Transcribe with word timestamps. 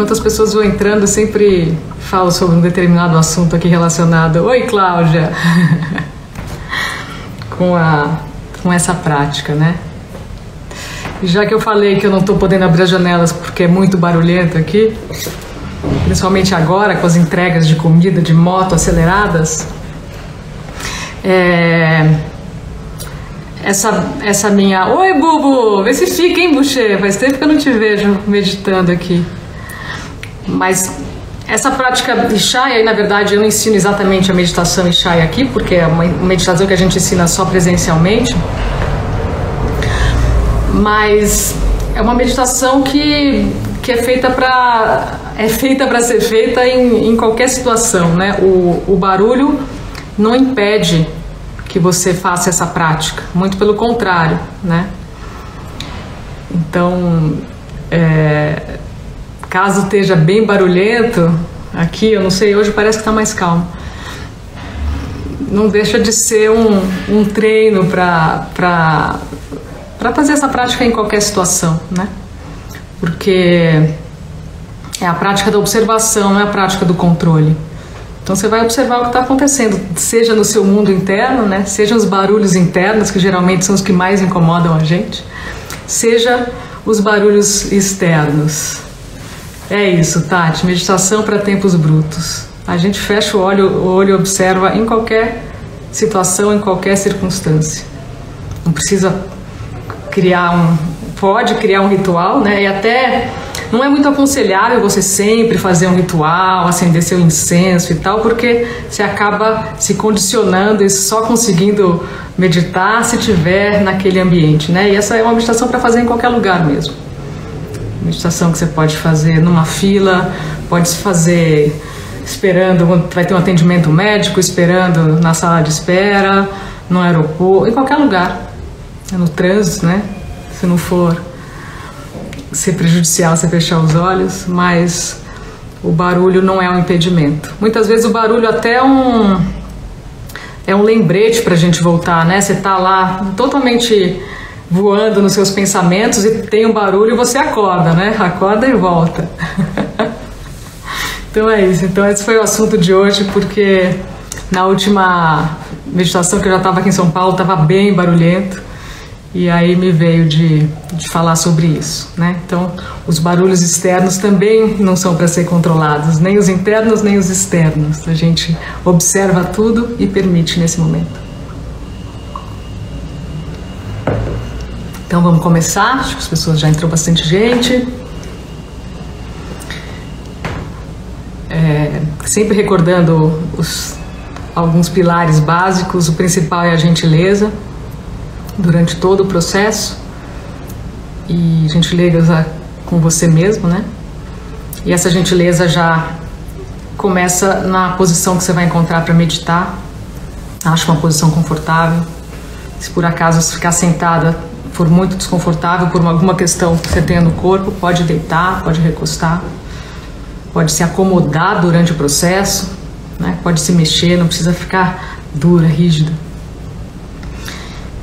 enquanto 0.00 0.14
as 0.14 0.20
pessoas 0.20 0.54
vão 0.54 0.64
entrando, 0.64 1.02
eu 1.02 1.06
sempre 1.06 1.76
falo 1.98 2.32
sobre 2.32 2.56
um 2.56 2.60
determinado 2.62 3.18
assunto 3.18 3.54
aqui 3.54 3.68
relacionado. 3.68 4.36
Oi, 4.46 4.62
Cláudia! 4.62 5.30
com, 7.58 7.76
a, 7.76 8.20
com 8.62 8.72
essa 8.72 8.94
prática, 8.94 9.54
né? 9.54 9.74
Já 11.22 11.44
que 11.44 11.52
eu 11.52 11.60
falei 11.60 11.96
que 11.96 12.06
eu 12.06 12.10
não 12.10 12.20
estou 12.20 12.38
podendo 12.38 12.64
abrir 12.64 12.84
as 12.84 12.88
janelas 12.88 13.30
porque 13.30 13.64
é 13.64 13.68
muito 13.68 13.98
barulhento 13.98 14.56
aqui, 14.56 14.96
principalmente 16.06 16.54
agora 16.54 16.96
com 16.96 17.06
as 17.06 17.16
entregas 17.16 17.68
de 17.68 17.76
comida 17.76 18.22
de 18.22 18.32
moto 18.32 18.74
aceleradas, 18.74 19.68
é, 21.22 22.08
essa, 23.62 24.14
essa 24.22 24.48
minha. 24.48 24.88
Oi, 24.94 25.12
Bubu! 25.20 25.84
Vê 25.84 25.92
se 25.92 26.06
fica, 26.06 26.40
hein, 26.40 26.54
Boucher? 26.54 26.98
Faz 26.98 27.16
tempo 27.16 27.36
que 27.36 27.44
eu 27.44 27.48
não 27.48 27.58
te 27.58 27.70
vejo 27.70 28.18
meditando 28.26 28.90
aqui. 28.90 29.22
Mas 30.46 30.90
essa 31.46 31.70
prática 31.70 32.28
Ishaya, 32.32 32.84
na 32.84 32.92
verdade, 32.92 33.34
eu 33.34 33.40
não 33.40 33.46
ensino 33.46 33.74
exatamente 33.74 34.30
a 34.30 34.34
meditação 34.34 34.86
Ishaya 34.86 35.24
aqui, 35.24 35.44
porque 35.44 35.74
é 35.74 35.86
uma 35.86 36.04
meditação 36.04 36.66
que 36.66 36.72
a 36.72 36.76
gente 36.76 36.96
ensina 36.96 37.26
só 37.26 37.44
presencialmente. 37.44 38.34
Mas 40.72 41.54
é 41.94 42.00
uma 42.00 42.14
meditação 42.14 42.82
que, 42.82 43.52
que 43.82 43.92
é 43.92 44.02
feita 44.02 44.30
para 44.30 45.18
é 45.36 45.48
feita 45.48 45.86
para 45.86 46.02
ser 46.02 46.20
feita 46.20 46.66
em, 46.66 47.08
em 47.08 47.16
qualquer 47.16 47.48
situação, 47.48 48.14
né? 48.14 48.36
O, 48.42 48.84
o 48.86 48.96
barulho 48.96 49.58
não 50.18 50.36
impede 50.36 51.08
que 51.66 51.78
você 51.78 52.12
faça 52.12 52.50
essa 52.50 52.66
prática, 52.66 53.22
muito 53.34 53.56
pelo 53.56 53.74
contrário, 53.74 54.38
né? 54.62 54.86
Então, 56.50 57.38
é, 57.90 58.78
caso 59.50 59.82
esteja 59.82 60.14
bem 60.14 60.46
barulhento, 60.46 61.36
aqui, 61.74 62.12
eu 62.12 62.22
não 62.22 62.30
sei, 62.30 62.54
hoje 62.54 62.70
parece 62.70 62.98
que 62.98 63.02
está 63.02 63.10
mais 63.10 63.34
calmo. 63.34 63.66
Não 65.50 65.68
deixa 65.68 65.98
de 65.98 66.12
ser 66.12 66.50
um, 66.52 66.80
um 67.08 67.24
treino 67.24 67.86
para 67.86 69.18
fazer 70.14 70.34
essa 70.34 70.48
prática 70.48 70.84
em 70.84 70.92
qualquer 70.92 71.20
situação, 71.20 71.80
né? 71.90 72.06
Porque 73.00 73.90
é 75.00 75.06
a 75.06 75.14
prática 75.14 75.50
da 75.50 75.58
observação, 75.58 76.32
não 76.32 76.40
é 76.40 76.44
a 76.44 76.46
prática 76.46 76.84
do 76.84 76.94
controle. 76.94 77.56
Então 78.22 78.36
você 78.36 78.46
vai 78.46 78.62
observar 78.62 78.98
o 78.98 79.02
que 79.02 79.06
está 79.08 79.20
acontecendo, 79.20 79.80
seja 79.96 80.32
no 80.36 80.44
seu 80.44 80.62
mundo 80.62 80.92
interno, 80.92 81.46
né? 81.46 81.64
Seja 81.64 81.96
os 81.96 82.04
barulhos 82.04 82.54
internos, 82.54 83.10
que 83.10 83.18
geralmente 83.18 83.64
são 83.64 83.74
os 83.74 83.80
que 83.80 83.92
mais 83.92 84.22
incomodam 84.22 84.76
a 84.76 84.84
gente, 84.84 85.24
seja 85.88 86.48
os 86.86 87.00
barulhos 87.00 87.72
externos. 87.72 88.89
É 89.70 89.88
isso, 89.88 90.22
Tati. 90.22 90.66
Meditação 90.66 91.22
para 91.22 91.38
tempos 91.38 91.76
brutos. 91.76 92.46
A 92.66 92.76
gente 92.76 92.98
fecha 92.98 93.36
o 93.36 93.40
olho, 93.40 93.68
o 93.68 93.86
olho 93.86 94.10
e 94.10 94.12
observa 94.14 94.74
em 94.74 94.84
qualquer 94.84 95.44
situação, 95.92 96.52
em 96.52 96.58
qualquer 96.58 96.96
circunstância. 96.96 97.84
Não 98.66 98.72
precisa 98.72 99.14
criar 100.10 100.56
um. 100.56 100.76
Pode 101.20 101.54
criar 101.54 101.82
um 101.82 101.88
ritual, 101.88 102.40
né? 102.40 102.64
E 102.64 102.66
até 102.66 103.30
não 103.70 103.84
é 103.84 103.88
muito 103.88 104.08
aconselhável 104.08 104.80
você 104.80 105.00
sempre 105.00 105.56
fazer 105.56 105.86
um 105.86 105.94
ritual, 105.94 106.66
acender 106.66 107.02
seu 107.02 107.20
incenso 107.20 107.92
e 107.92 107.96
tal, 107.96 108.20
porque 108.20 108.66
você 108.88 109.04
acaba 109.04 109.74
se 109.78 109.94
condicionando 109.94 110.82
e 110.82 110.90
só 110.90 111.22
conseguindo 111.22 112.04
meditar 112.36 113.04
se 113.04 113.18
tiver 113.18 113.82
naquele 113.82 114.18
ambiente, 114.18 114.72
né? 114.72 114.90
E 114.90 114.96
essa 114.96 115.16
é 115.16 115.22
uma 115.22 115.32
meditação 115.32 115.68
para 115.68 115.78
fazer 115.78 116.00
em 116.00 116.06
qualquer 116.06 116.28
lugar 116.28 116.66
mesmo 116.66 117.09
meditação 118.02 118.52
que 118.52 118.58
você 118.58 118.66
pode 118.66 118.96
fazer 118.96 119.40
numa 119.40 119.64
fila, 119.64 120.32
pode 120.68 120.88
se 120.88 120.96
fazer 120.96 121.80
esperando, 122.24 122.86
vai 123.12 123.24
ter 123.24 123.34
um 123.34 123.38
atendimento 123.38 123.90
médico, 123.90 124.38
esperando 124.38 125.20
na 125.20 125.34
sala 125.34 125.62
de 125.62 125.70
espera, 125.70 126.48
no 126.88 127.00
aeroporto, 127.00 127.68
em 127.68 127.72
qualquer 127.72 127.96
lugar, 127.96 128.52
no 129.12 129.28
trânsito, 129.28 129.86
né? 129.86 130.02
Se 130.58 130.66
não 130.66 130.78
for 130.78 131.20
ser 132.52 132.72
prejudicial 132.72 133.36
você 133.36 133.48
fechar 133.48 133.78
os 133.78 133.94
olhos, 133.94 134.44
mas 134.46 135.20
o 135.82 135.90
barulho 135.90 136.42
não 136.42 136.60
é 136.60 136.68
um 136.70 136.78
impedimento. 136.78 137.52
Muitas 137.60 137.86
vezes 137.86 138.04
o 138.04 138.10
barulho 138.10 138.48
até 138.48 138.74
é 138.74 138.82
um 138.82 139.40
é 140.66 140.74
um 140.74 140.82
lembrete 140.82 141.42
para 141.42 141.54
a 141.54 141.56
gente 141.56 141.82
voltar, 141.82 142.24
né? 142.24 142.40
Você 142.40 142.54
tá 142.56 142.76
lá 142.76 143.32
totalmente 143.36 144.20
voando 144.70 145.20
nos 145.20 145.32
seus 145.32 145.50
pensamentos 145.50 146.24
e 146.24 146.42
tem 146.42 146.64
um 146.64 146.72
barulho, 146.72 147.16
você 147.16 147.38
acorda, 147.38 147.92
né? 147.92 148.14
Acorda 148.18 148.66
e 148.66 148.74
volta. 148.74 149.28
então 151.30 151.50
é 151.50 151.66
isso. 151.66 151.84
Então 151.84 152.08
esse 152.08 152.22
foi 152.22 152.38
o 152.38 152.42
assunto 152.42 152.78
de 152.78 152.94
hoje, 152.94 153.24
porque 153.32 153.96
na 154.50 154.66
última 154.66 155.58
meditação 155.86 156.38
que 156.38 156.46
eu 156.46 156.52
já 156.52 156.58
estava 156.58 156.80
aqui 156.80 156.88
em 156.88 156.92
São 156.92 157.10
Paulo 157.10 157.32
estava 157.32 157.56
bem 157.56 157.92
barulhento 157.92 158.62
e 159.34 159.48
aí 159.48 159.76
me 159.76 159.92
veio 159.92 160.28
de, 160.28 160.66
de 160.92 161.08
falar 161.08 161.36
sobre 161.36 161.66
isso, 161.66 162.12
né? 162.16 162.36
Então 162.44 162.72
os 163.06 163.18
barulhos 163.18 163.62
externos 163.62 164.18
também 164.18 164.76
não 164.78 164.94
são 164.96 165.16
para 165.16 165.26
ser 165.28 165.44
controlados, 165.44 166.18
nem 166.18 166.38
os 166.38 166.48
internos 166.48 167.02
nem 167.02 167.16
os 167.16 167.28
externos. 167.28 168.06
A 168.06 168.14
gente 168.14 168.56
observa 168.84 169.44
tudo 169.44 169.96
e 169.98 170.06
permite 170.06 170.58
nesse 170.60 170.80
momento. 170.80 171.29
Então 175.10 175.20
vamos 175.20 175.42
começar. 175.42 175.94
Acho 175.94 176.14
que 176.14 176.22
as 176.22 176.28
pessoas 176.28 176.60
já 176.60 176.68
entrou 176.68 176.88
bastante 176.88 177.26
gente. 177.26 177.84
É, 181.48 182.00
sempre 182.24 182.54
recordando 182.54 183.42
os, 183.58 183.96
alguns 184.54 184.88
pilares 184.88 185.40
básicos. 185.40 186.08
O 186.08 186.12
principal 186.12 186.62
é 186.62 186.70
a 186.70 186.76
gentileza 186.76 187.50
durante 188.56 188.94
todo 188.98 189.24
o 189.24 189.26
processo 189.26 189.98
e 191.28 191.66
gentileza 191.68 192.46
com 192.86 193.00
você 193.00 193.26
mesmo, 193.26 193.66
né? 193.66 193.84
E 194.84 194.92
essa 194.92 195.10
gentileza 195.10 195.66
já 195.66 196.08
começa 196.96 197.62
na 197.62 197.94
posição 197.94 198.38
que 198.38 198.44
você 198.44 198.52
vai 198.52 198.66
encontrar 198.66 199.04
para 199.04 199.12
meditar. 199.12 199.76
Acho 200.64 200.92
uma 200.92 201.00
posição 201.00 201.32
confortável. 201.32 202.00
Se 202.78 202.90
por 202.90 203.04
acaso 203.04 203.52
ficar 203.52 203.72
sentada 203.72 204.49
for 204.72 204.88
muito 204.88 205.16
desconfortável 205.16 205.88
por 205.88 206.04
alguma 206.04 206.34
questão 206.34 206.76
que 206.76 206.88
você 206.88 207.02
tenha 207.02 207.20
no 207.20 207.32
corpo, 207.32 207.70
pode 207.72 208.04
deitar, 208.04 208.62
pode 208.62 208.80
recostar, 208.80 209.42
pode 210.52 210.72
se 210.72 210.82
acomodar 210.82 211.60
durante 211.60 211.92
o 211.92 211.94
processo, 211.94 212.70
né? 213.18 213.38
pode 213.42 213.60
se 213.60 213.72
mexer, 213.72 214.16
não 214.16 214.26
precisa 214.26 214.52
ficar 214.52 215.18
dura, 215.34 215.66
rígida. 215.66 216.12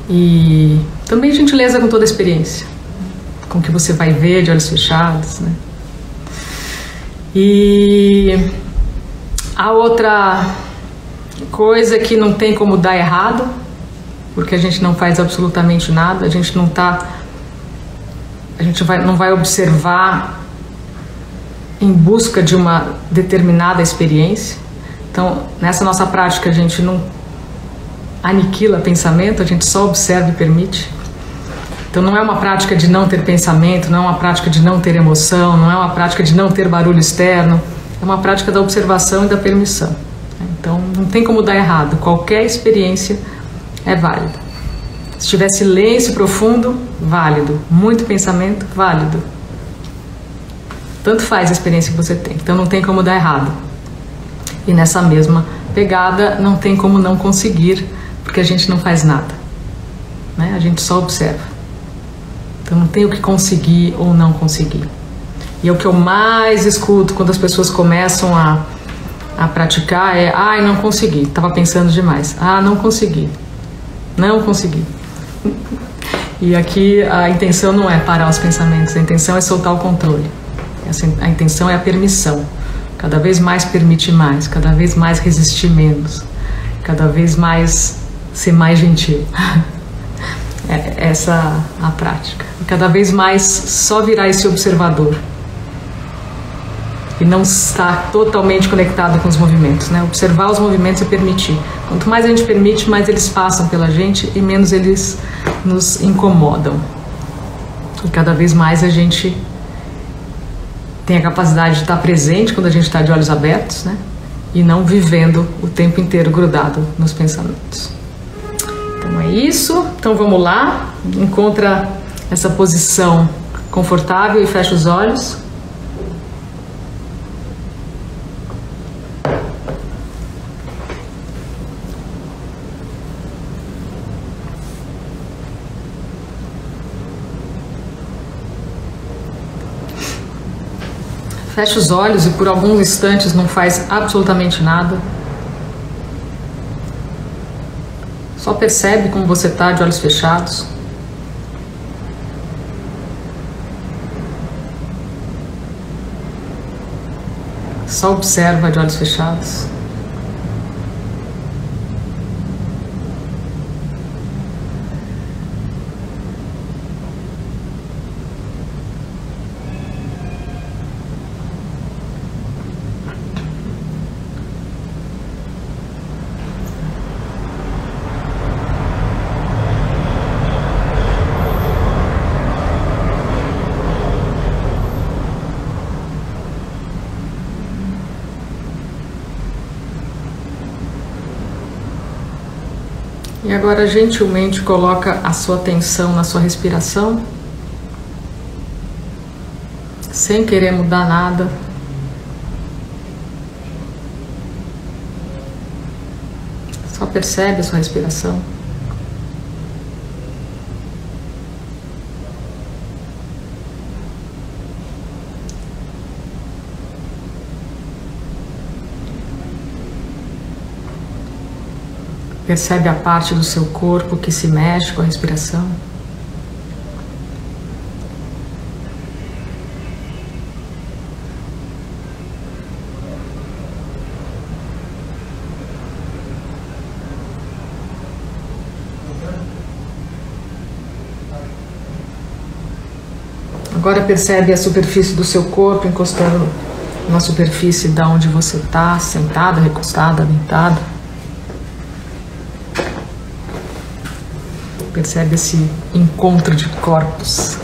E 0.10 0.80
também 1.06 1.32
gentileza 1.34 1.80
com 1.80 1.88
toda 1.88 2.04
a 2.04 2.06
experiência, 2.06 2.66
com 3.50 3.62
que 3.62 3.72
você 3.72 3.94
vai 3.94 4.12
ver 4.12 4.44
de 4.44 4.52
olhos 4.52 4.70
fechados. 4.70 5.40
Né? 5.40 5.52
E 7.36 8.52
a 9.56 9.72
outra 9.72 10.46
coisa 11.52 12.00
que 12.00 12.16
não 12.16 12.34
tem 12.34 12.56
como 12.56 12.78
dar 12.78 12.96
errado 12.96 13.48
porque 14.38 14.54
a 14.54 14.58
gente 14.60 14.84
não 14.84 14.94
faz 14.94 15.20
absolutamente 15.20 15.92
nada, 15.92 16.24
a 16.24 16.30
gente 16.30 16.56
não 16.56 16.66
está. 16.66 17.08
A 18.60 18.62
gente 18.62 18.84
vai, 18.84 19.04
não 19.04 19.16
vai 19.16 19.34
observar 19.34 20.42
em 21.82 21.92
busca 21.92 22.44
de 22.44 22.56
uma 22.56 22.98
determinada 23.10 23.82
experiência. 23.82 24.60
Então, 25.12 25.48
nessa 25.60 25.84
nossa 25.84 26.06
prática, 26.06 26.52
a 26.52 26.54
gente 26.54 26.84
não 26.84 27.02
aniquila 28.22 28.78
pensamento, 28.78 29.42
a 29.42 29.46
gente 29.46 29.66
só 29.66 29.86
observa 29.86 30.30
e 30.30 30.34
permite. 30.34 30.88
Então, 31.90 32.04
não 32.04 32.16
é 32.16 32.22
uma 32.22 32.36
prática 32.36 32.76
de 32.76 32.88
não 32.88 33.08
ter 33.08 33.24
pensamento, 33.24 33.90
não 33.90 34.04
é 34.04 34.08
uma 34.08 34.20
prática 34.20 34.52
de 34.52 34.62
não 34.62 34.80
ter 34.80 34.96
emoção, 34.96 35.58
não 35.58 35.72
é 35.72 35.76
uma 35.76 35.90
prática 35.90 36.22
de 36.22 36.36
não 36.36 36.52
ter 36.52 36.68
barulho 36.68 37.00
externo, 37.00 37.60
é 38.00 38.06
uma 38.06 38.20
prática 38.20 38.52
da 38.52 38.62
observação 38.62 39.26
e 39.26 39.28
da 39.30 39.38
permissão. 39.38 39.96
Então, 40.60 40.80
não 40.96 41.06
tem 41.06 41.24
como 41.24 41.42
dar 41.42 41.56
errado. 41.56 41.98
Qualquer 41.98 42.46
experiência 42.46 43.18
é 43.88 43.96
válido. 43.96 44.38
Se 45.18 45.28
tiver 45.28 45.50
silêncio 45.50 46.14
profundo, 46.14 46.80
válido. 47.02 47.60
Muito 47.72 48.04
pensamento, 48.04 48.66
válido. 48.76 49.24
Tanto 51.04 51.24
faz 51.24 51.50
a 51.50 51.54
experiência 51.54 51.92
que 51.92 51.98
você 51.98 52.14
tem. 52.14 52.36
Então 52.36 52.56
não 52.56 52.68
tem 52.68 52.82
como 52.82 53.02
dar 53.02 53.16
errado. 53.16 53.52
E 54.68 54.74
nessa 54.74 55.02
mesma 55.02 55.46
pegada, 55.74 56.36
não 56.36 56.58
tem 56.58 56.76
como 56.76 57.00
não 57.00 57.16
conseguir, 57.16 57.88
porque 58.24 58.42
a 58.42 58.44
gente 58.44 58.70
não 58.70 58.78
faz 58.78 59.04
nada. 59.04 59.34
Né? 60.38 60.54
A 60.56 60.60
gente 60.60 60.82
só 60.82 61.00
observa. 61.00 61.46
Então 62.64 62.78
não 62.78 62.88
tem 62.88 63.06
o 63.06 63.10
que 63.10 63.22
conseguir 63.22 63.96
ou 63.98 64.14
não 64.14 64.34
conseguir. 64.34 64.84
E 65.64 65.70
é 65.70 65.72
o 65.72 65.78
que 65.78 65.86
eu 65.86 65.94
mais 65.94 66.66
escuto 66.66 67.14
quando 67.14 67.30
as 67.30 67.38
pessoas 67.38 67.70
começam 67.70 68.36
a, 68.36 68.66
a 69.38 69.48
praticar 69.48 70.16
é: 70.16 70.32
ai, 70.36 70.62
não 70.62 70.76
consegui, 70.76 71.24
estava 71.24 71.50
pensando 71.52 71.90
demais. 71.90 72.36
Ah, 72.40 72.62
não 72.62 72.76
consegui. 72.76 73.30
Não 74.18 74.42
consegui. 74.42 74.84
E 76.42 76.56
aqui 76.56 77.02
a 77.04 77.30
intenção 77.30 77.72
não 77.72 77.90
é 77.90 78.00
parar 78.00 78.30
os 78.30 78.38
pensamentos, 78.38 78.96
a 78.96 79.00
intenção 79.00 79.38
é 79.38 79.42
soltar 79.42 79.74
o 79.74 79.78
controle. 79.78 80.30
A 81.22 81.30
intenção 81.30 81.70
é 81.70 81.76
a 81.76 81.80
permissão. 81.80 82.46
Cada 82.98 83.20
vez 83.20 83.40
mais 83.40 83.64
permite 83.64 84.12
mais, 84.12 84.48
cada 84.48 84.72
vez 84.72 84.96
mais 84.96 85.20
resistir 85.20 85.70
menos, 85.70 86.24
cada 86.84 87.08
vez 87.08 87.36
mais 87.36 87.98
ser 88.34 88.52
mais 88.52 88.80
gentil. 88.80 89.24
é, 90.70 90.94
essa 90.98 91.64
a 91.82 91.92
prática. 91.92 92.46
Cada 92.66 92.88
vez 92.88 93.12
mais 93.12 93.44
só 93.44 94.02
virar 94.02 94.28
esse 94.28 94.48
observador 94.48 95.16
e 97.20 97.26
não 97.26 97.42
estar 97.42 98.10
totalmente 98.12 98.70
conectado 98.70 99.20
com 99.22 99.30
os 99.30 99.38
movimentos, 99.38 99.90
né? 99.90 100.04
Observar 100.04 100.52
os 100.52 100.60
movimentos 100.60 101.02
e 101.02 101.06
permitir. 101.06 101.58
Quanto 101.88 102.10
mais 102.10 102.26
a 102.26 102.28
gente 102.28 102.44
permite, 102.44 102.90
mais 102.90 103.08
eles 103.08 103.30
passam 103.30 103.68
pela 103.68 103.90
gente 103.90 104.32
e 104.36 104.42
menos 104.42 104.74
eles 104.74 105.18
nos 105.64 106.02
incomodam. 106.02 106.76
E 108.04 108.10
cada 108.10 108.34
vez 108.34 108.54
mais 108.54 108.84
a 108.84 108.90
gente 108.90 109.36
tem 111.06 111.18
a 111.18 111.22
capacidade 111.22 111.76
de 111.76 111.82
estar 111.82 111.98
presente 111.98 112.54
quando 112.54 112.68
a 112.68 112.70
gente 112.70 112.84
está 112.84 113.02
de 113.02 113.12
olhos 113.12 113.30
abertos, 113.30 113.86
né? 113.86 113.98
E 114.54 114.62
não 114.62 114.84
vivendo 114.84 115.48
o 115.64 115.68
tempo 115.68 116.02
inteiro 116.02 116.30
grudado 116.30 116.86
nos 117.00 117.14
pensamentos. 117.14 117.90
Então 118.98 119.22
é 119.22 119.28
isso. 119.28 119.86
Então 119.98 120.16
vamos 120.16 120.42
lá. 120.42 120.94
Encontra 121.16 121.88
essa 122.30 122.50
posição 122.50 123.30
confortável 123.72 124.44
e 124.44 124.48
fecha 124.48 124.76
os 124.76 124.86
olhos. 124.86 125.38
Fecha 141.58 141.80
os 141.80 141.90
olhos 141.90 142.28
e 142.28 142.30
por 142.30 142.48
alguns 142.48 142.80
instantes 142.80 143.34
não 143.34 143.48
faz 143.48 143.90
absolutamente 143.90 144.62
nada. 144.62 144.96
Só 148.38 148.54
percebe 148.54 149.10
como 149.10 149.26
você 149.26 149.48
está 149.48 149.72
de 149.72 149.82
olhos 149.82 149.98
fechados. 149.98 150.68
Só 157.88 158.12
observa 158.12 158.70
de 158.70 158.78
olhos 158.78 158.96
fechados. 158.96 159.66
E 193.48 193.54
agora 193.54 193.88
gentilmente 193.88 194.62
coloca 194.62 195.22
a 195.24 195.32
sua 195.32 195.56
atenção 195.56 196.14
na 196.14 196.26
sua 196.26 196.42
respiração, 196.42 197.24
sem 200.12 200.46
querer 200.46 200.74
mudar 200.74 201.08
nada. 201.08 201.50
Só 206.92 207.06
percebe 207.06 207.62
a 207.62 207.64
sua 207.64 207.78
respiração. 207.78 208.38
Percebe 222.48 222.88
a 222.88 222.94
parte 222.94 223.36
do 223.36 223.44
seu 223.44 223.66
corpo 223.66 224.16
que 224.16 224.32
se 224.32 224.48
mexe 224.48 224.94
com 224.94 225.02
a 225.02 225.04
respiração. 225.04 225.70
Agora 243.76 244.02
percebe 244.04 244.54
a 244.54 244.58
superfície 244.58 245.14
do 245.14 245.26
seu 245.26 245.44
corpo 245.46 245.86
encostando 245.86 246.48
na 247.10 247.20
superfície 247.20 247.90
da 247.90 248.08
onde 248.08 248.30
você 248.30 248.56
está, 248.56 248.98
sentada, 249.00 249.60
recostada, 249.60 250.24
deitada. 250.24 250.97
Percebe 254.98 255.36
esse 255.36 255.58
encontro 255.94 256.56
de 256.56 256.68
corpos. 256.70 257.56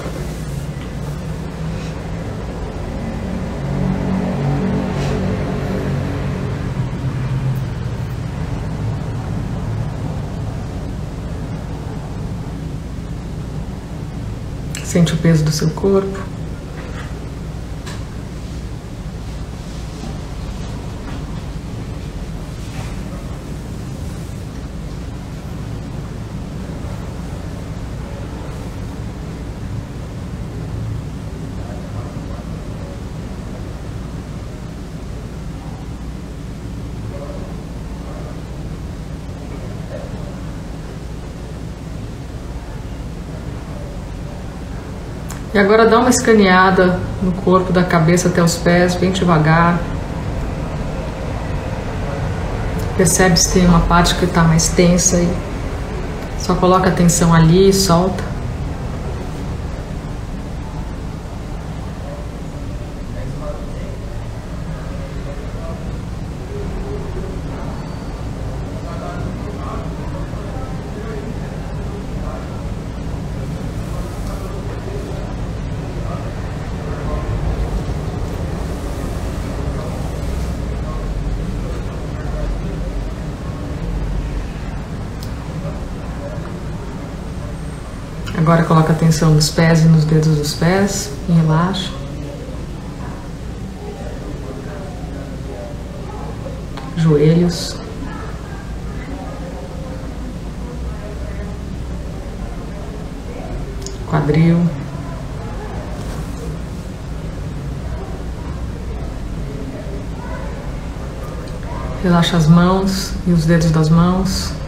Sente 14.85 15.15
o 15.15 15.17
peso 15.17 15.43
do 15.43 15.51
seu 15.51 15.71
corpo. 15.71 16.32
E 45.53 45.59
agora 45.59 45.85
dá 45.85 45.99
uma 45.99 46.09
escaneada 46.09 46.99
no 47.21 47.31
corpo, 47.31 47.71
da 47.71 47.83
cabeça 47.83 48.27
até 48.27 48.41
os 48.41 48.55
pés, 48.55 48.95
bem 48.95 49.11
devagar. 49.11 49.79
Percebe 52.97 53.37
se 53.37 53.53
tem 53.53 53.67
uma 53.67 53.81
parte 53.81 54.15
que 54.15 54.25
está 54.25 54.43
mais 54.43 54.69
tensa 54.69 55.17
e 55.17 55.31
só 56.39 56.55
coloca 56.55 56.89
atenção 56.89 57.31
ali 57.31 57.69
e 57.69 57.73
solta. 57.73 58.33
Agora 88.35 88.63
coloca 88.65 88.93
atenção 89.13 89.35
nos 89.35 89.51
pés 89.51 89.81
e 89.81 89.85
nos 89.85 90.05
dedos 90.05 90.37
dos 90.37 90.53
pés 90.55 91.11
e 91.29 91.31
relaxa. 91.33 91.91
Joelhos. 96.97 97.75
Quadril. 104.09 104.67
Relaxa 112.01 112.37
as 112.37 112.47
mãos 112.47 113.11
e 113.27 113.31
os 113.31 113.45
dedos 113.45 113.69
das 113.69 113.89
mãos. 113.89 114.62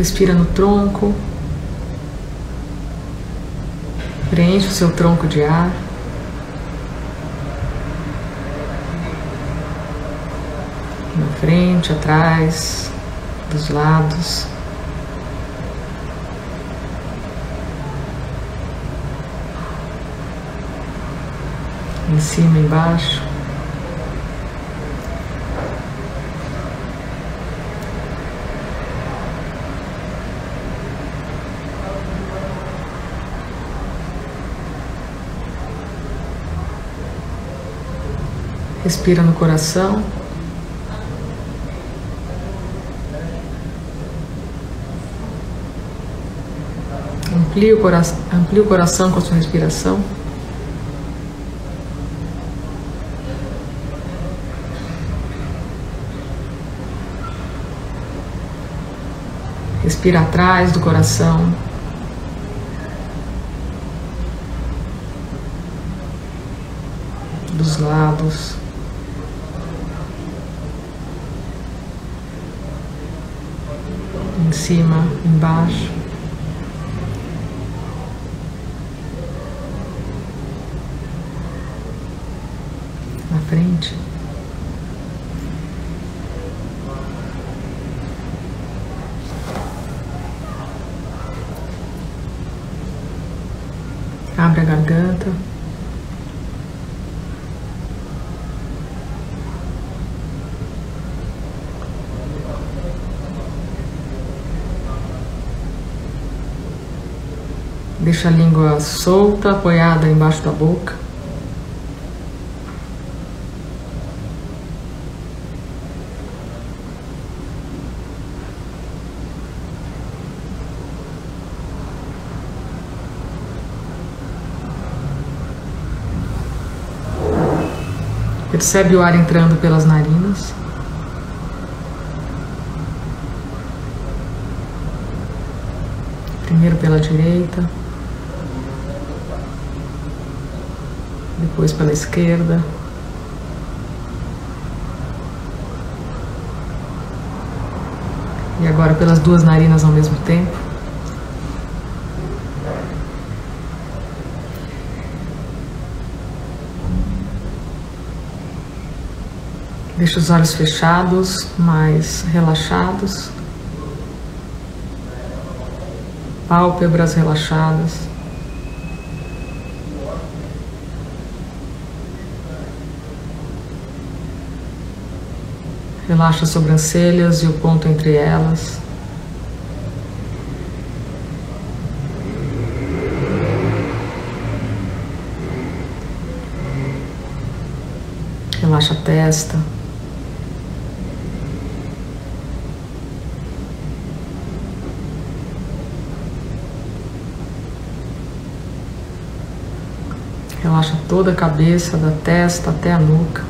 Respira 0.00 0.32
no 0.32 0.46
tronco. 0.46 1.14
Preenche 4.30 4.66
o 4.66 4.70
seu 4.70 4.90
tronco 4.92 5.26
de 5.26 5.42
ar. 5.44 5.70
Na 11.18 11.26
frente, 11.38 11.92
atrás, 11.92 12.90
dos 13.50 13.68
lados. 13.68 14.46
Em 22.08 22.20
cima, 22.20 22.58
embaixo. 22.58 23.29
Respira 38.90 39.22
no 39.22 39.32
coração. 39.34 40.02
Amplie 47.32 47.72
o, 47.72 47.80
cora 47.80 48.02
amplie 48.34 48.60
o 48.60 48.64
coração 48.64 49.12
com 49.12 49.20
a 49.20 49.22
sua 49.22 49.36
respiração. 49.36 50.00
Respira 59.84 60.22
atrás 60.22 60.72
do 60.72 60.80
coração. 60.80 61.54
Dos 67.52 67.76
lados. 67.76 68.58
Em 74.49 74.49
cima, 74.60 74.98
embaixo. 75.24 75.90
Na 83.30 83.38
frente. 83.48 83.94
Abre 94.36 94.60
a 94.60 94.64
garganta. 94.64 95.49
Deixa 108.22 108.36
a 108.36 108.38
língua 108.38 108.80
solta, 108.80 109.52
apoiada 109.52 110.06
embaixo 110.06 110.42
da 110.42 110.50
boca. 110.50 110.94
Percebe 128.50 128.96
o 128.96 129.02
ar 129.02 129.14
entrando 129.14 129.58
pelas 129.62 129.86
narinas. 129.86 130.52
Primeiro 136.44 136.76
pela 136.76 137.00
direita, 137.00 137.79
depois 141.50 141.72
pela 141.72 141.92
esquerda. 141.92 142.62
E 148.62 148.68
agora 148.68 148.94
pelas 148.94 149.18
duas 149.18 149.42
narinas 149.42 149.84
ao 149.84 149.90
mesmo 149.90 150.16
tempo. 150.26 150.56
Deixa 159.96 160.18
os 160.18 160.30
olhos 160.30 160.54
fechados, 160.54 161.48
mais 161.58 162.22
relaxados. 162.32 163.30
Pálpebras 166.48 167.14
relaxadas. 167.14 168.09
Relaxa 176.10 176.42
as 176.42 176.50
sobrancelhas 176.50 177.44
e 177.44 177.46
o 177.46 177.52
ponto 177.52 177.86
entre 177.86 178.16
elas. 178.16 178.80
Relaxa 188.60 188.92
a 188.92 188.96
testa. 188.96 189.56
Relaxa 200.60 200.98
toda 201.08 201.30
a 201.30 201.34
cabeça, 201.36 201.96
da 201.96 202.10
testa 202.10 202.70
até 202.70 202.92
a 202.92 202.98
nuca. 202.98 203.48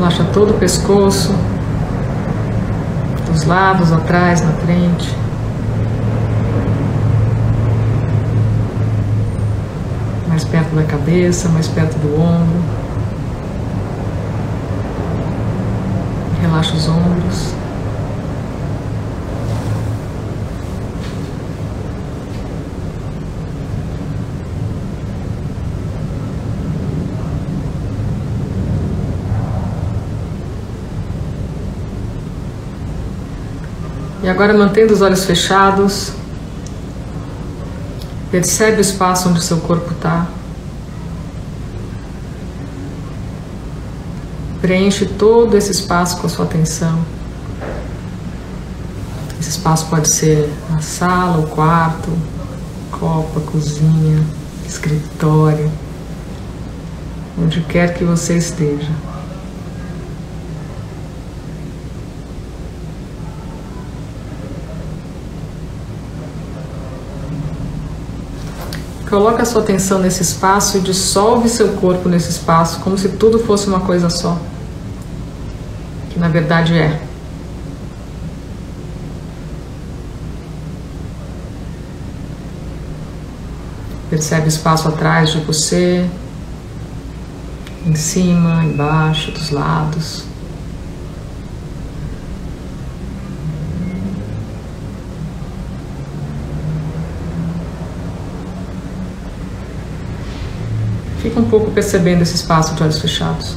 Relaxa 0.00 0.19
todo 0.32 0.52
o 0.52 0.54
pescoço, 0.54 1.34
dos 3.26 3.44
lados, 3.44 3.92
atrás, 3.92 4.42
na 4.42 4.52
frente. 4.52 5.14
Mais 10.28 10.44
perto 10.44 10.74
da 10.74 10.84
cabeça, 10.84 11.48
mais 11.48 11.66
perto 11.68 11.96
do 11.98 12.14
ombro. 12.20 12.60
Relaxa 16.40 16.74
os 16.74 16.88
ombros. 16.88 17.54
Agora 34.30 34.54
mantendo 34.54 34.92
os 34.92 35.02
olhos 35.02 35.24
fechados, 35.24 36.12
percebe 38.30 38.78
o 38.78 38.80
espaço 38.80 39.28
onde 39.28 39.40
o 39.40 39.42
seu 39.42 39.58
corpo 39.58 39.92
está. 39.92 40.26
Preenche 44.60 45.06
todo 45.06 45.56
esse 45.56 45.72
espaço 45.72 46.18
com 46.18 46.26
a 46.26 46.30
sua 46.30 46.44
atenção. 46.44 47.04
Esse 49.40 49.50
espaço 49.50 49.86
pode 49.86 50.08
ser 50.08 50.52
a 50.76 50.80
sala, 50.80 51.38
o 51.38 51.48
quarto, 51.48 52.10
copa, 52.92 53.40
cozinha, 53.40 54.22
escritório, 54.68 55.70
onde 57.42 57.62
quer 57.62 57.94
que 57.94 58.04
você 58.04 58.36
esteja. 58.36 58.90
Coloque 69.10 69.42
a 69.42 69.44
sua 69.44 69.60
atenção 69.60 69.98
nesse 69.98 70.22
espaço 70.22 70.78
e 70.78 70.80
dissolve 70.80 71.48
seu 71.48 71.72
corpo 71.78 72.08
nesse 72.08 72.30
espaço, 72.30 72.78
como 72.78 72.96
se 72.96 73.08
tudo 73.08 73.40
fosse 73.40 73.66
uma 73.66 73.80
coisa 73.80 74.08
só. 74.08 74.38
Que 76.10 76.18
na 76.20 76.28
verdade 76.28 76.78
é. 76.78 77.02
Percebe 84.08 84.46
espaço 84.46 84.86
atrás 84.86 85.30
de 85.30 85.40
você, 85.40 86.08
em 87.84 87.96
cima, 87.96 88.64
embaixo, 88.64 89.32
dos 89.32 89.50
lados. 89.50 90.29
Fica 101.20 101.38
um 101.38 101.44
pouco 101.44 101.70
percebendo 101.70 102.22
esse 102.22 102.34
espaço 102.34 102.74
de 102.74 102.82
olhos 102.82 102.98
fechados. 102.98 103.56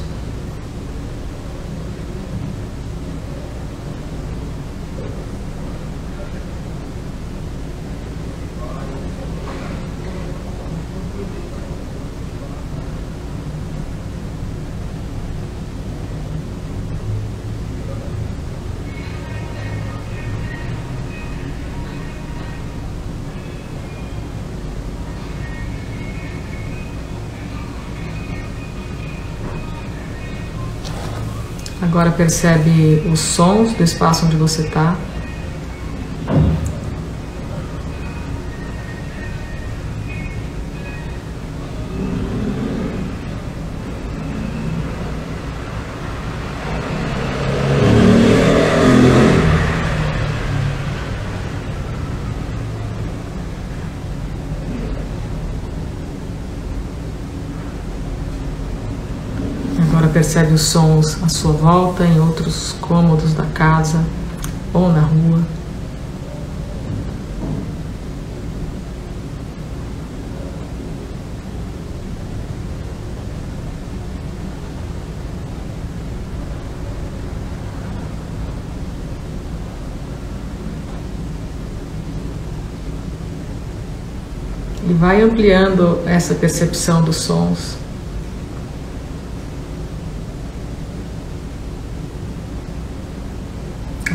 Agora 31.94 32.10
percebe 32.10 33.04
os 33.06 33.20
sons 33.20 33.74
do 33.74 33.84
espaço 33.84 34.26
onde 34.26 34.36
você 34.36 34.64
está. 34.64 34.98
Percebe 60.08 60.54
os 60.54 60.62
sons 60.62 61.18
à 61.24 61.30
sua 61.30 61.54
volta, 61.54 62.04
em 62.06 62.20
outros 62.20 62.76
cômodos 62.82 63.34
da 63.34 63.46
casa 63.46 64.04
ou 64.74 64.92
na 64.92 65.00
rua. 65.00 65.40
E 84.86 84.94
vai 84.94 85.22
ampliando 85.22 86.02
essa 86.06 86.36
percepção 86.36 87.02
dos 87.02 87.16
sons 87.16 87.83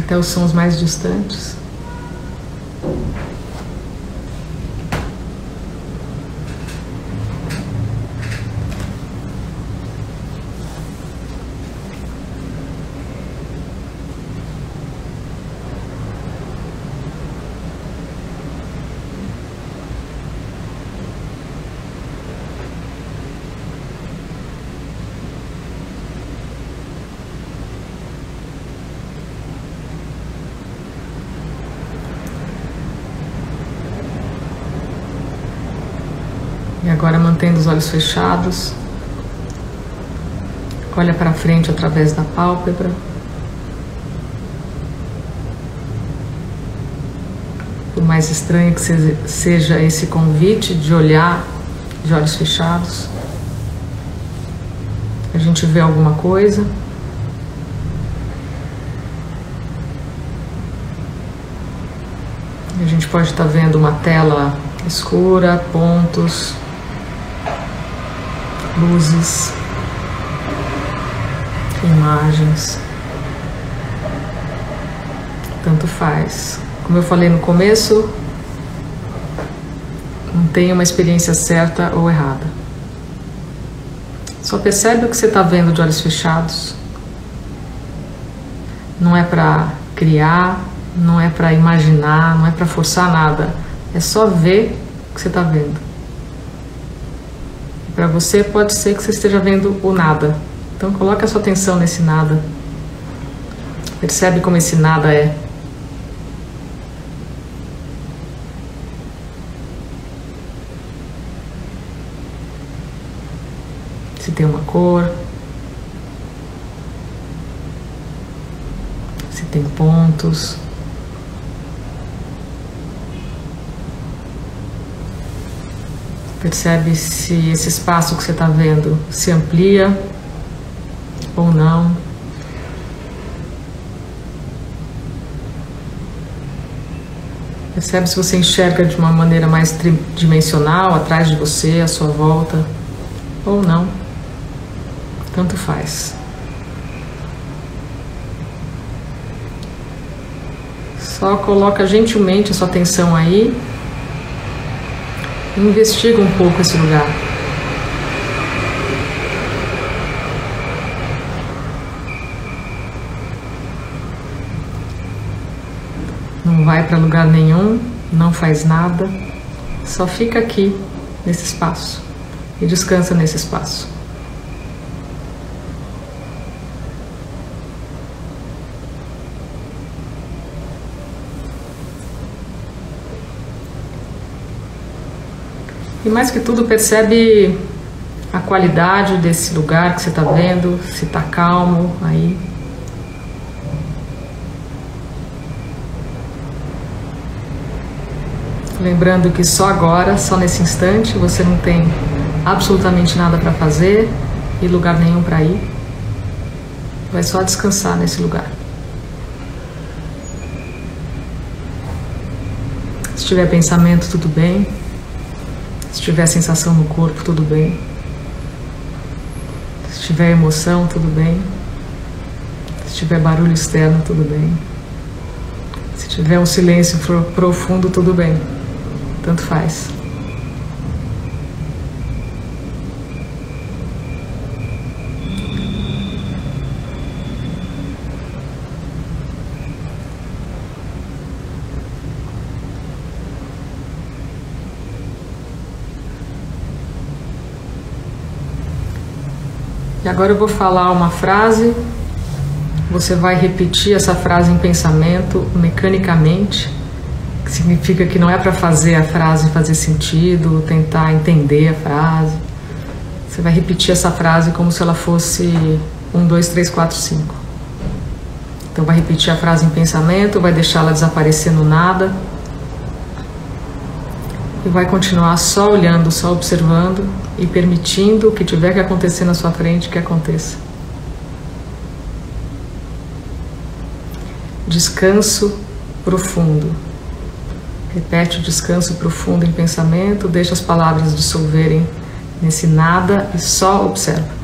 até 0.08 0.16
os 0.16 0.28
sons 0.28 0.54
mais 0.54 0.78
distantes. 0.78 1.54
Agora 36.98 37.16
mantendo 37.16 37.60
os 37.60 37.68
olhos 37.68 37.88
fechados, 37.88 38.72
olha 40.96 41.14
para 41.14 41.32
frente 41.32 41.70
através 41.70 42.12
da 42.12 42.24
pálpebra. 42.24 42.90
Por 47.94 48.02
mais 48.02 48.28
estranho 48.32 48.74
que 48.74 48.80
seja 49.28 49.80
esse 49.80 50.08
convite 50.08 50.74
de 50.74 50.92
olhar 50.92 51.44
de 52.04 52.12
olhos 52.12 52.34
fechados, 52.34 53.08
a 55.32 55.38
gente 55.38 55.66
vê 55.66 55.78
alguma 55.78 56.14
coisa. 56.14 56.66
A 62.82 62.86
gente 62.86 63.06
pode 63.06 63.28
estar 63.28 63.44
vendo 63.44 63.78
uma 63.78 63.92
tela 63.92 64.52
escura, 64.84 65.64
pontos, 65.72 66.57
luzes, 68.80 69.52
imagens. 71.82 72.78
Tanto 75.64 75.86
faz. 75.86 76.60
Como 76.84 76.98
eu 76.98 77.02
falei 77.02 77.28
no 77.28 77.38
começo, 77.40 78.08
não 80.34 80.46
tem 80.46 80.72
uma 80.72 80.82
experiência 80.82 81.34
certa 81.34 81.92
ou 81.94 82.08
errada. 82.08 82.46
Só 84.42 84.58
percebe 84.58 85.04
o 85.04 85.08
que 85.08 85.16
você 85.16 85.26
está 85.26 85.42
vendo 85.42 85.72
de 85.72 85.80
olhos 85.80 86.00
fechados. 86.00 86.74
Não 89.00 89.16
é 89.16 89.22
para 89.22 89.68
criar, 89.94 90.60
não 90.96 91.20
é 91.20 91.28
para 91.28 91.52
imaginar, 91.52 92.38
não 92.38 92.46
é 92.46 92.50
para 92.50 92.66
forçar 92.66 93.12
nada. 93.12 93.54
É 93.94 94.00
só 94.00 94.26
ver 94.26 94.78
o 95.10 95.14
que 95.14 95.20
você 95.20 95.28
está 95.28 95.42
vendo. 95.42 95.87
Para 97.98 98.06
você 98.06 98.44
pode 98.44 98.74
ser 98.74 98.94
que 98.94 99.02
você 99.02 99.10
esteja 99.10 99.40
vendo 99.40 99.76
o 99.82 99.92
nada. 99.92 100.36
Então 100.76 100.92
coloque 100.92 101.24
a 101.24 101.26
sua 101.26 101.40
atenção 101.40 101.74
nesse 101.74 102.00
nada. 102.00 102.40
Percebe 104.00 104.38
como 104.38 104.56
esse 104.56 104.76
nada 104.76 105.12
é. 105.12 105.36
Se 114.20 114.30
tem 114.30 114.46
uma 114.46 114.60
cor. 114.60 115.10
Se 119.32 119.42
tem 119.46 119.64
pontos. 119.70 120.67
Percebe 126.40 126.94
se 126.94 127.50
esse 127.50 127.68
espaço 127.68 128.14
que 128.16 128.22
você 128.22 128.30
está 128.30 128.46
vendo 128.46 128.96
se 129.10 129.32
amplia 129.32 129.96
ou 131.34 131.52
não. 131.52 131.96
Percebe 137.74 138.08
se 138.08 138.16
você 138.16 138.36
enxerga 138.36 138.84
de 138.84 138.96
uma 138.96 139.10
maneira 139.10 139.48
mais 139.48 139.72
tridimensional 139.72 140.94
atrás 140.94 141.28
de 141.28 141.34
você, 141.34 141.80
à 141.80 141.88
sua 141.88 142.08
volta, 142.08 142.64
ou 143.44 143.60
não. 143.60 143.88
Tanto 145.34 145.56
faz. 145.56 146.14
Só 151.00 151.36
coloca 151.36 151.84
gentilmente 151.84 152.52
a 152.52 152.54
sua 152.54 152.68
atenção 152.68 153.14
aí 153.14 153.56
Investiga 155.58 156.22
um 156.22 156.30
pouco 156.38 156.60
esse 156.60 156.76
lugar. 156.76 157.04
Não 166.44 166.64
vai 166.64 166.86
para 166.86 166.96
lugar 166.96 167.26
nenhum, 167.26 167.80
não 168.12 168.32
faz 168.32 168.64
nada, 168.64 169.10
só 169.84 170.06
fica 170.06 170.38
aqui 170.38 170.72
nesse 171.26 171.46
espaço 171.46 172.00
e 172.62 172.66
descansa 172.66 173.12
nesse 173.12 173.36
espaço. 173.36 173.97
E 186.04 186.08
mais 186.08 186.30
que 186.30 186.40
tudo, 186.40 186.64
percebe 186.64 187.58
a 188.32 188.38
qualidade 188.38 189.16
desse 189.16 189.54
lugar 189.54 189.94
que 189.94 190.02
você 190.02 190.10
está 190.10 190.22
vendo, 190.22 190.78
se 190.92 191.04
está 191.04 191.22
calmo 191.22 191.96
aí. 192.02 192.36
Lembrando 198.80 199.32
que 199.32 199.42
só 199.42 199.68
agora, 199.68 200.16
só 200.16 200.36
nesse 200.36 200.62
instante, 200.62 201.18
você 201.18 201.42
não 201.42 201.56
tem 201.58 201.82
absolutamente 202.44 203.18
nada 203.18 203.36
para 203.36 203.50
fazer 203.52 204.08
e 204.62 204.68
lugar 204.68 205.00
nenhum 205.00 205.22
para 205.22 205.42
ir. 205.42 205.60
Vai 207.12 207.24
só 207.24 207.42
descansar 207.42 207.96
nesse 207.96 208.22
lugar. 208.22 208.46
Se 213.16 213.24
tiver 213.24 213.46
pensamento, 213.46 214.08
tudo 214.08 214.28
bem. 214.28 214.77
Se 215.98 216.04
tiver 216.04 216.26
sensação 216.26 216.74
no 216.74 216.84
corpo, 216.84 217.24
tudo 217.24 217.42
bem. 217.42 217.76
Se 219.90 220.06
tiver 220.06 220.30
emoção, 220.30 220.86
tudo 220.86 221.12
bem. 221.12 221.42
Se 222.86 222.98
tiver 222.98 223.18
barulho 223.18 223.52
externo, 223.52 224.00
tudo 224.06 224.22
bem. 224.22 224.56
Se 225.96 226.08
tiver 226.08 226.38
um 226.38 226.46
silêncio 226.46 227.00
profundo, 227.34 227.90
tudo 227.90 228.14
bem. 228.14 228.40
Tanto 229.24 229.42
faz. 229.42 229.88
Agora 250.18 250.32
eu 250.32 250.36
vou 250.36 250.48
falar 250.48 250.90
uma 250.90 251.10
frase, 251.10 251.72
você 252.90 253.14
vai 253.14 253.36
repetir 253.36 253.94
essa 253.94 254.16
frase 254.16 254.50
em 254.50 254.58
pensamento 254.58 255.48
mecanicamente, 255.54 256.68
que 257.44 257.52
significa 257.52 258.04
que 258.04 258.18
não 258.18 258.28
é 258.28 258.36
para 258.36 258.50
fazer 258.50 258.96
a 258.96 259.04
frase 259.04 259.48
fazer 259.50 259.76
sentido, 259.76 260.64
tentar 260.66 261.12
entender 261.12 261.68
a 261.68 261.74
frase. 261.74 262.34
Você 263.30 263.40
vai 263.40 263.52
repetir 263.52 263.92
essa 263.92 264.10
frase 264.10 264.50
como 264.50 264.72
se 264.72 264.82
ela 264.82 264.92
fosse 264.92 265.78
um, 266.12 266.26
dois, 266.26 266.48
três, 266.48 266.68
quatro, 266.68 266.96
cinco. 266.96 267.36
Então 268.72 268.84
vai 268.84 268.96
repetir 268.96 269.32
a 269.32 269.36
frase 269.36 269.66
em 269.66 269.70
pensamento, 269.70 270.40
vai 270.40 270.50
deixar 270.52 270.80
ela 270.80 270.92
desaparecer 270.92 271.52
no 271.52 271.62
nada 271.62 272.12
e 274.66 274.68
vai 274.68 274.84
continuar 274.84 275.36
só 275.36 275.70
olhando, 275.70 276.10
só 276.10 276.32
observando 276.32 277.08
e 277.38 277.46
permitindo 277.46 278.28
o 278.28 278.32
que 278.32 278.44
tiver 278.44 278.72
que 278.72 278.80
acontecer 278.80 279.24
na 279.24 279.34
sua 279.34 279.50
frente 279.50 279.88
que 279.88 279.98
aconteça. 279.98 280.56
Descanso 284.66 285.58
profundo. 286.04 286.74
Repete 287.94 288.38
o 288.38 288.42
descanso 288.42 288.94
profundo 288.94 289.44
em 289.44 289.52
pensamento, 289.52 290.28
deixa 290.28 290.52
as 290.52 290.60
palavras 290.60 291.16
dissolverem 291.16 291.86
nesse 292.42 292.66
nada 292.66 293.30
e 293.34 293.38
só 293.38 293.86
observa. 293.86 294.37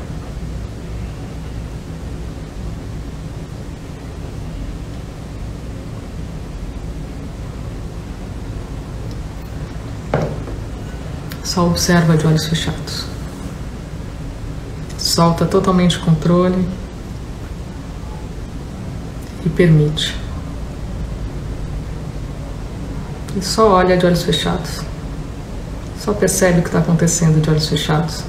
Só 11.55 11.65
observa 11.67 12.17
de 12.17 12.27
olhos 12.27 12.47
fechados. 12.47 13.05
Solta 14.97 15.45
totalmente 15.45 15.95
o 15.95 16.01
controle 16.01 16.67
e 19.45 19.47
permite. 19.47 20.13
E 23.37 23.41
só 23.41 23.71
olha 23.71 23.95
de 23.95 24.05
olhos 24.05 24.23
fechados. 24.23 24.81
Só 25.97 26.11
percebe 26.11 26.59
o 26.59 26.61
que 26.61 26.67
está 26.67 26.79
acontecendo 26.79 27.41
de 27.41 27.49
olhos 27.49 27.69
fechados. 27.69 28.25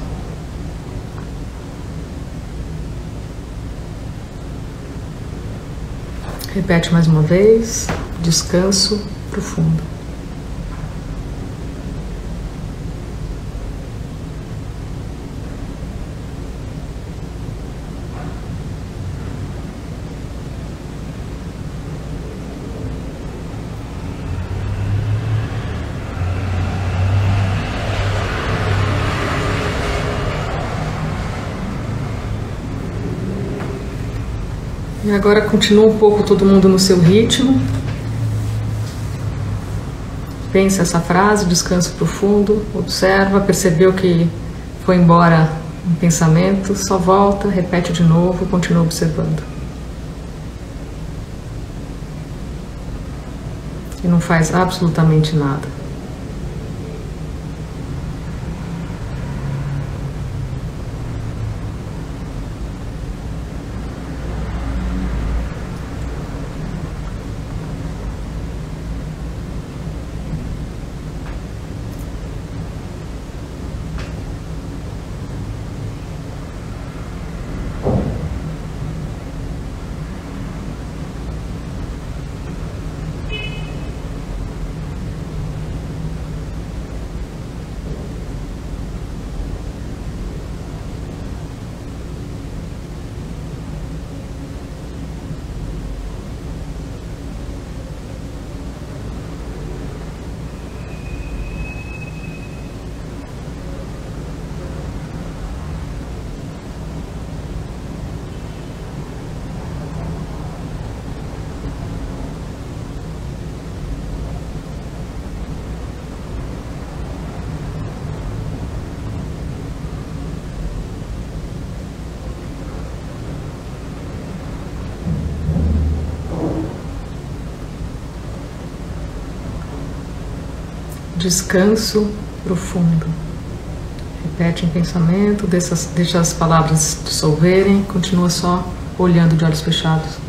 Repete 6.55 6.93
mais 6.93 7.09
uma 7.09 7.23
vez. 7.23 7.89
Descanso 8.23 9.05
profundo. 9.33 9.96
E 35.07 35.11
agora 35.13 35.43
continua 35.43 35.87
um 35.87 35.97
pouco 35.97 36.25
todo 36.25 36.45
mundo 36.45 36.69
no 36.69 36.81
seu 36.81 36.99
ritmo. 36.99 37.63
Pensa 40.51 40.83
essa 40.83 40.99
frase, 40.99 41.47
descanso 41.47 41.93
profundo, 41.93 42.67
observa, 42.75 43.39
percebeu 43.39 43.93
que 43.93 44.29
foi 44.85 44.97
embora 44.97 45.49
um 45.89 45.95
pensamento, 45.95 46.75
só 46.75 46.99
volta, 46.99 47.49
repete 47.49 47.93
de 47.93 48.03
novo, 48.03 48.47
continua 48.47 48.83
observando. 48.83 49.45
E 54.03 54.09
não 54.09 54.19
faz 54.19 54.53
absolutamente 54.53 55.37
nada. 55.37 55.86
Descanso 131.17 132.11
profundo. 132.45 133.07
Repete 134.23 134.65
em 134.65 134.69
pensamento, 134.69 135.47
deixa, 135.47 135.75
deixa 135.95 136.21
as 136.21 136.33
palavras 136.33 136.99
dissolverem, 137.05 137.83
continua 137.85 138.31
só 138.31 138.67
olhando 138.99 139.37
de 139.37 139.45
olhos 139.45 139.61
fechados. 139.61 140.26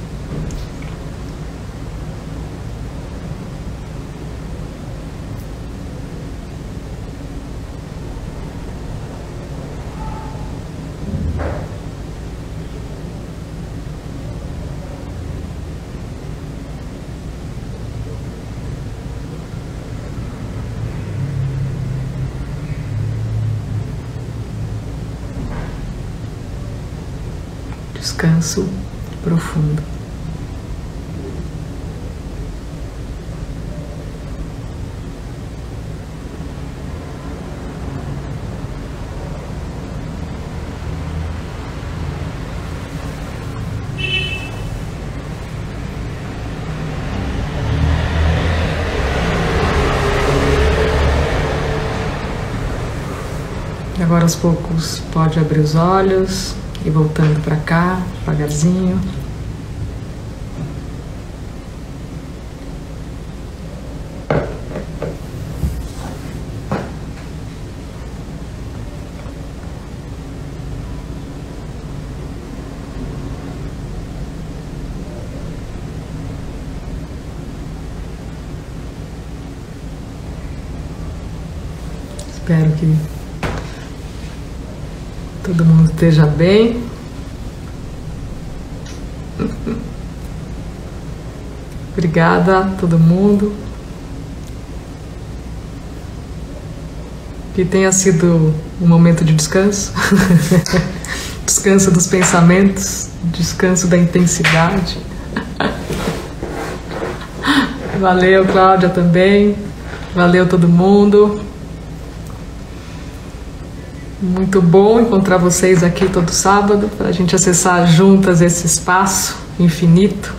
Descanso 28.18 28.68
profundo. 29.24 29.84
Agora 54.02 54.24
aos 54.24 54.36
poucos 54.36 55.02
pode 55.12 55.38
abrir 55.38 55.60
os 55.60 55.76
olhos 55.76 56.56
e 56.88 56.90
voltando 56.90 57.44
para 57.44 57.58
cá, 57.58 58.02
devagarzinho. 58.22 58.98
Espero 82.34 82.72
que 82.78 83.17
todo 85.48 85.64
mundo 85.64 85.90
esteja 85.90 86.26
bem. 86.26 86.84
Obrigada 91.94 92.60
a 92.60 92.64
todo 92.66 93.00
mundo. 93.00 93.54
Que 97.56 97.64
tenha 97.64 97.92
sido 97.94 98.54
um 98.82 98.88
momento 98.88 99.24
de 99.24 99.34
descanso. 99.34 99.94
descanso 101.46 101.92
dos 101.92 102.08
pensamentos, 102.08 103.08
descanso 103.24 103.88
da 103.88 103.98
intensidade. 103.98 104.98
Valeu, 108.02 108.46
Cláudia, 108.46 108.90
também. 108.90 109.56
Valeu 110.14 110.46
todo 110.48 110.68
mundo. 110.68 111.47
Muito 114.20 114.60
bom 114.64 115.00
encontrar 115.00 115.38
vocês 115.38 115.84
aqui 115.84 116.10
todo 116.10 116.32
sábado 116.32 116.90
para 116.98 117.10
a 117.10 117.12
gente 117.12 117.36
acessar 117.36 117.86
juntas 117.86 118.42
esse 118.42 118.66
espaço 118.66 119.38
infinito, 119.60 120.34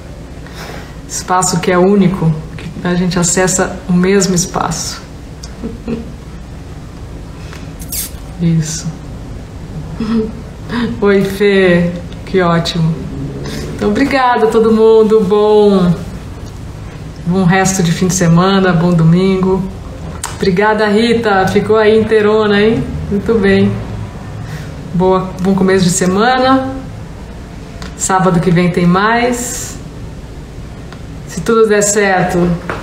espaço 1.08 1.60
que 1.60 1.70
é 1.70 1.78
único, 1.78 2.34
que 2.56 2.68
a 2.82 2.96
gente 2.96 3.16
acessa 3.20 3.78
o 3.88 3.92
mesmo 3.92 4.34
espaço. 4.34 5.00
Isso. 8.42 8.84
Oi, 11.00 11.22
Fê, 11.22 11.92
que 12.26 12.40
ótimo. 12.40 12.92
Então, 13.76 13.90
obrigada 13.90 14.46
a 14.46 14.50
todo 14.50 14.72
mundo. 14.72 15.20
Bom, 15.20 15.94
bom 17.24 17.44
resto 17.44 17.84
de 17.84 17.92
fim 17.92 18.08
de 18.08 18.14
semana, 18.14 18.72
bom 18.72 18.92
domingo. 18.92 19.62
Obrigada, 20.34 20.88
Rita. 20.88 21.46
Ficou 21.46 21.76
aí 21.76 21.96
inteirona, 21.96 22.60
hein? 22.60 22.97
Muito 23.10 23.34
bem. 23.34 23.72
Boa, 24.92 25.30
bom 25.40 25.54
começo 25.54 25.84
de 25.84 25.90
semana. 25.90 26.74
Sábado 27.96 28.38
que 28.38 28.50
vem 28.50 28.70
tem 28.70 28.86
mais. 28.86 29.78
Se 31.26 31.40
tudo 31.40 31.66
der 31.66 31.82
certo, 31.82 32.38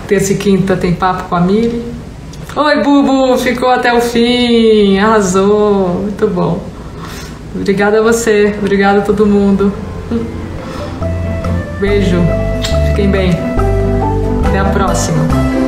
terça 0.07 0.33
e 0.33 0.37
quinta 0.37 0.75
tem 0.75 0.93
papo 0.93 1.29
com 1.29 1.35
a 1.35 1.41
Miri. 1.41 1.83
Oi, 2.55 2.83
Bubu, 2.83 3.37
ficou 3.37 3.69
até 3.69 3.93
o 3.93 4.01
fim, 4.01 4.97
arrasou, 4.97 6.01
muito 6.03 6.27
bom. 6.27 6.63
Obrigada 7.53 7.99
a 7.99 8.01
você, 8.01 8.55
obrigada 8.57 8.99
a 8.99 9.01
todo 9.01 9.25
mundo. 9.25 9.71
Beijo, 11.79 12.17
fiquem 12.89 13.11
bem. 13.11 13.31
Até 14.47 14.59
a 14.59 14.65
próxima. 14.65 15.64